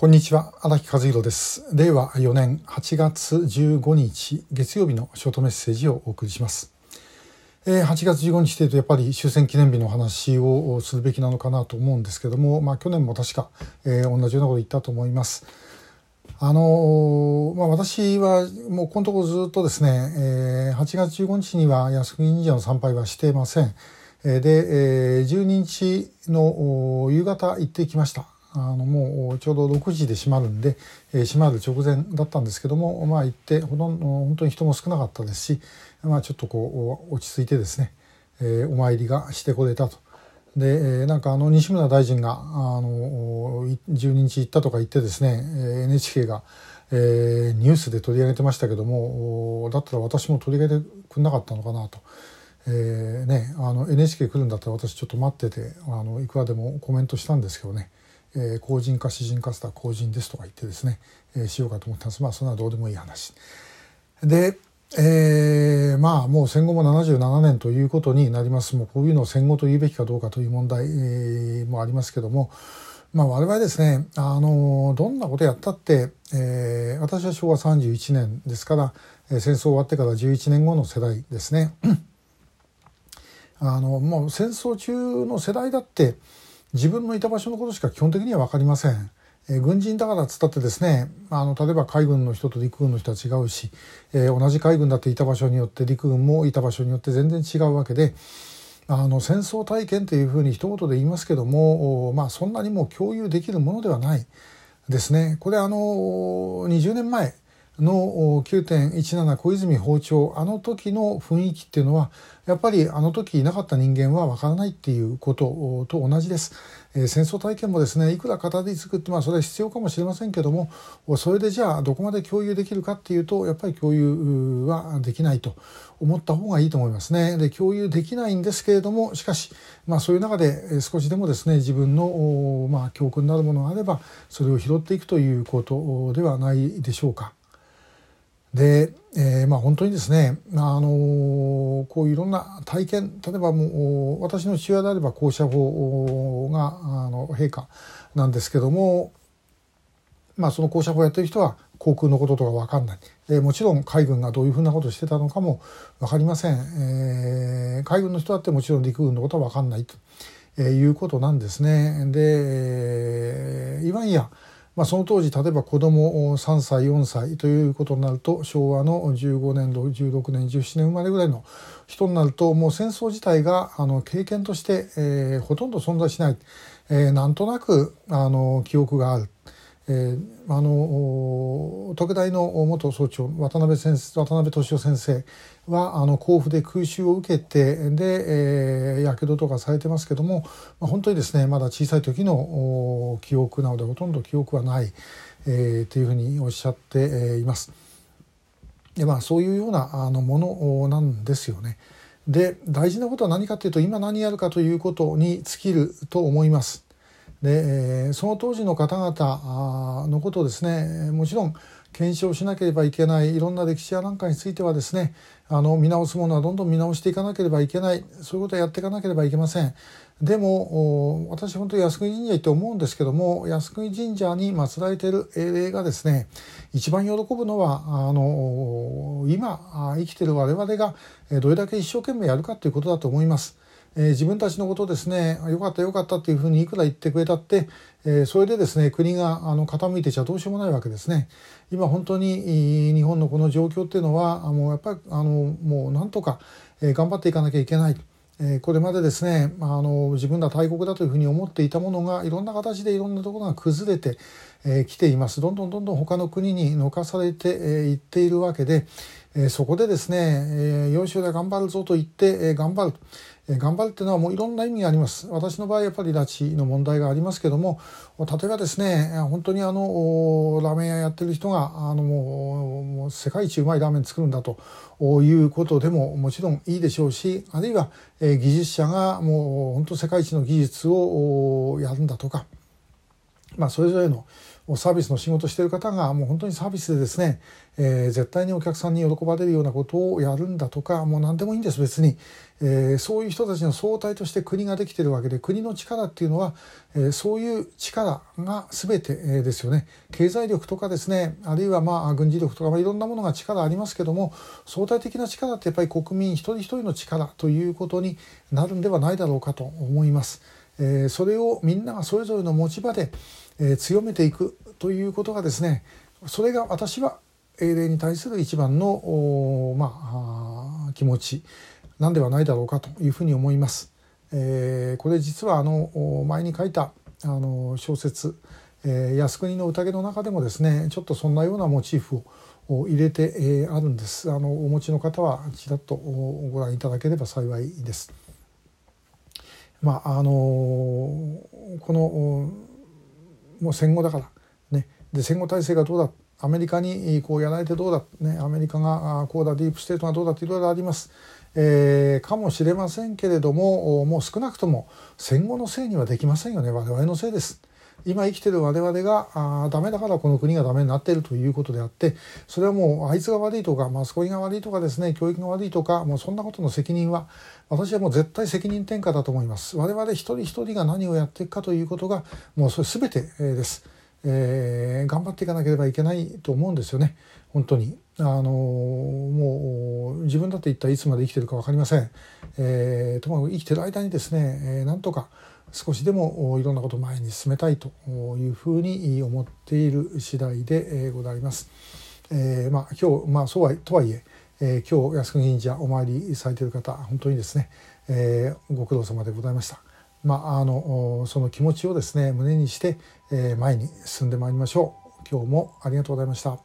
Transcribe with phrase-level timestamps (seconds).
[0.00, 6.72] こんにちは荒木和弘です令和4年8月15日月曜日のショートメッセージをお送りします、
[7.66, 13.50] えー、8月15日というとやっぱり終戦記念日の話をするべきなのかなと思うんですけどもまあ去年も確か、
[13.84, 15.44] えー、同じようなこと言ったと思います
[16.38, 23.74] あのー、まあ、私はもうこのところずっとですね、えー、8月15日には靖国神社の参拝はしていません。
[24.24, 24.40] で、
[25.18, 28.39] えー、12日の夕方行ってきました。
[28.52, 30.76] あのもうちょうど6時で閉まるんで、
[31.12, 35.60] えー、閉まる直前だったんですけどもまあ行ってほとんど本当に人も少なかったですし、
[36.02, 37.92] まあ、ちょっとこう落ち着いてですね、
[38.40, 39.98] えー、お参りがしてこれたと。
[40.56, 45.44] で、え、なんかあの西村大臣があの12日行ったとか言ってですね
[45.84, 46.42] NHK が、
[46.90, 52.00] えー、ニュースで取り上げてましたけどもだったら私も取り上げてくれなかったのかなと。
[52.66, 57.90] えーね、あの NHK 来るんだったら私ちょっと待っててあのいくらでもコメントしたんですけどね
[58.36, 61.00] えー、公人か私人かつたら公人ですとか言ってですね、
[61.36, 63.32] えー、しようかと思ったんですまあそんなどうでもいい話。
[64.22, 64.58] で、
[64.98, 72.50] えー、まあもう戦後も77年ということになりますもうこういうのを戦後と言うべきかどうかという問題、えー、もありますけども、
[73.14, 78.92] まあ、我々ですねあのどんなことやったって、えー、私は昭和31年ですから、
[79.30, 81.72] えー、戦争終わってから11年後の世代ですね。
[83.62, 84.92] あのもう戦争中
[85.26, 86.14] の世代だって
[86.72, 89.10] 自分のいた場所のことしか基本的には分かりません。
[89.48, 93.70] えー、軍人だからっつったってですねあの例えば海軍の人と陸軍の人は違うし、
[94.12, 98.14] えー、同じ海軍だっていた場所によって陸軍もいた場所によって全然違うわけで
[98.86, 104.26] あの戦争体験というふうに一言で言いますけども、まあ、そんなにも共有できるものではない
[104.88, 105.36] ですね。
[105.38, 107.34] これあの20年前
[107.82, 112.10] の9.17小泉訪朝あの時の雰囲気っていうのは
[112.46, 116.52] やっぱりあの時いなかった人間はわからないっていうことと同じです。
[116.94, 120.68] えー、戦争体験もですねいくら語り継ぐってまあそれは必要かもしれませんけども
[121.16, 125.54] それでじゃあどこまで共有できるかっていうとやっぱり共有はできないと
[126.00, 127.36] 思った方がいいと思いますね。
[127.38, 129.52] で共有できないんですけれどもしかし、
[129.86, 137.32] まあ、そういう中で少しでもですね自分の、まあ、教訓になるものがあればそれを拾っていくということではないでしょうか。
[138.54, 147.68] で、えー、まあ本当にですね、あの、こういろんな体験例えばもう私の父親であれば校舎法があの陛下
[148.14, 149.12] なんですけども、
[150.36, 155.60] まあ、その校舎法をやってる人は航空のこととか分かんないでもちろん海軍がどういうふうなことをしてたのかも
[155.98, 156.56] 分かりません、
[157.76, 159.94] えー、海軍の人だってもちろん陸軍のことは分かんないと、
[160.58, 162.06] えー、いうことなんですね。
[162.10, 164.28] で、いわんや
[164.76, 171.44] まあ、その当時例えば子供3歳4歳ということになると昭和の15年16年17年生まれぐらいの
[171.86, 176.36] 人になるともう戦争自体があの経験として、えー、ほとんど存在しない、
[176.88, 179.28] えー、なんとなくあの記憶がある。
[179.92, 180.18] えー、
[180.48, 185.24] あの特大の元総長渡辺先生渡辺俊夫先生
[185.66, 190.44] はあの甲府で空襲を受けてでやけどとかされてますけども、
[190.78, 194.92] まあ、本当にですねまだ小さい時の記憶なのでほとんど記憶はない、
[195.48, 197.72] えー、というふうにおっしゃっています。
[198.94, 201.78] でまあ、そういうようなあのものなんですよね。
[202.28, 206.89] で大事なことは何かというと今何やるかということに尽きると思います。
[207.42, 211.54] でその当時の方々のことをですねもちろん
[211.92, 215.14] 検証しなければいけないいろんな歴史やなんかについてはですね
[215.48, 219.74] あの見直すものはどんどん見直していかなければいけないそういうことをやっていかなければいけません。
[220.22, 226.28] でも私本当に靖国神社行って思うんですけども靖国神社に祀られている英霊がですね
[226.74, 230.94] 一番喜ぶのはあの今生きてる我々が
[231.40, 233.58] どれだけ一生懸命やるかということだと思います。
[233.96, 237.68] えー、自分たちのことをですねよかったよかったっていうふうにいくら言ってくれたって、
[238.04, 241.28] えー、それでですね国があの傾いてちゃどうしようもないわけですね。
[241.72, 246.40] 今本当に日本のこの状況っていうのはもうやっぱりあのもうなんとか、
[246.80, 247.96] え、頑張っていかなきゃいけない。
[248.42, 254.18] えこれまでですねあの自分ら大国だというふうに思っていたものがいろんな形でいろんなところが崩れてき、
[254.64, 258.86] えー、ていますどんどんどんどん他の国にのかされてい、えー、っているわけで、
[259.36, 262.94] えー、そこでですね、えー、4州で頑張るぞと言って、えー、頑張る。
[263.58, 265.26] 頑張るっていうのはもういろんな意味があります。
[265.28, 267.80] 私の場合やっぱり拉致の問題がありますけども
[268.18, 274.58] 例えばですね本当にあのラーメン屋やってる人があのもう世界一うまいラーメン作るんだと
[275.22, 282.44] いうことでももちろんいいでしょうしあるいは技術者がもう本当世界一の技術をやるんだとか、
[283.60, 284.26] まあ、それぞれの
[284.76, 287.40] サービスの仕事している方がもう本当にサービスでですね、
[287.76, 292.16] えー、絶対にお客さんに喜ばれるようなことをやるんだとかもう何でもいいんです別に、
[292.62, 296.54] えー、そういう人たちの総体として国ができているわけで国の力っていうのは、
[296.94, 304.32] えー、そういう力が全てですよね経済力とかですねあるいはまあ軍事力とか、まあ、いろんなものが力ありますけども
[304.66, 308.16] 相対的な力ってやっぱり国民一人一人の力ということに
[308.52, 310.59] なるんではないだろうかと思います。
[310.80, 313.12] え、それをみんながそれぞれの持ち場で、
[313.58, 315.84] え、強めていくということがですね
[316.26, 317.18] それが私は
[317.60, 321.44] 英霊に対する一番の、まあ、気持ち
[321.98, 323.92] なんではないだろうかというふうに思います。
[324.32, 325.90] えー、これ実はあの
[326.26, 326.92] 前に書いた
[327.24, 328.36] あの小説
[328.84, 332.22] 「えー、靖国の宴」の中でもですねちょっとそんなようなモチーフ
[332.68, 338.29] を入れて、えー、あるんですあのお持ちの方はちらっとご覧いただければ幸いです。
[339.82, 342.50] まああのこの
[343.60, 344.30] もう戦後だから
[344.70, 344.88] ね。
[345.12, 346.10] で戦後体制がどうだ
[346.42, 351.10] アメリカにこうやられてどうだ、ね、アメリカがこうだディープステートがどうだっていろいろあります、
[351.54, 354.88] えー、かもしれませんけれどももう少なくとも
[355.18, 356.70] 戦後のせいにはできませんよね。
[356.70, 357.60] 我々のせいです。
[358.04, 362.16] 今生きてる我々があダメだからこの国がダメになっているということであって
[362.46, 367.28] それはもうあいつが悪いとかマスコミが悪いとかですね教育が悪いとかもうそんなことの責任は
[367.68, 369.76] 私はもう絶対責任転嫁だと思います。
[369.76, 372.24] 我々一人一人が何をやっていくかということが
[372.56, 373.84] もうそれ全てです。
[374.24, 377.16] えー、頑張っていかなければいけないと思うんですよね
[377.48, 377.98] 本当に。
[378.18, 382.10] あのもう自分だって一体いつまで生きてるか分かりません。
[382.58, 385.28] えー、ともかく生きてる間にですね、えー、なんとか
[385.72, 387.92] 少しでもいろんなことを前に進めたいと
[388.38, 391.70] いうふうに思っている次第でございます。
[392.30, 394.24] えー、まあ今日まあそうはとはいえ
[394.60, 397.70] えー、今日靖国神社お参りされている方本当にですね、
[398.08, 399.80] えー、ご苦労様でございました。
[400.22, 402.98] まあ、あのその気持ちをですね胸にして、
[403.32, 405.10] え、前に進んでまいりましょう。
[405.30, 406.58] 今日もありがとうございました。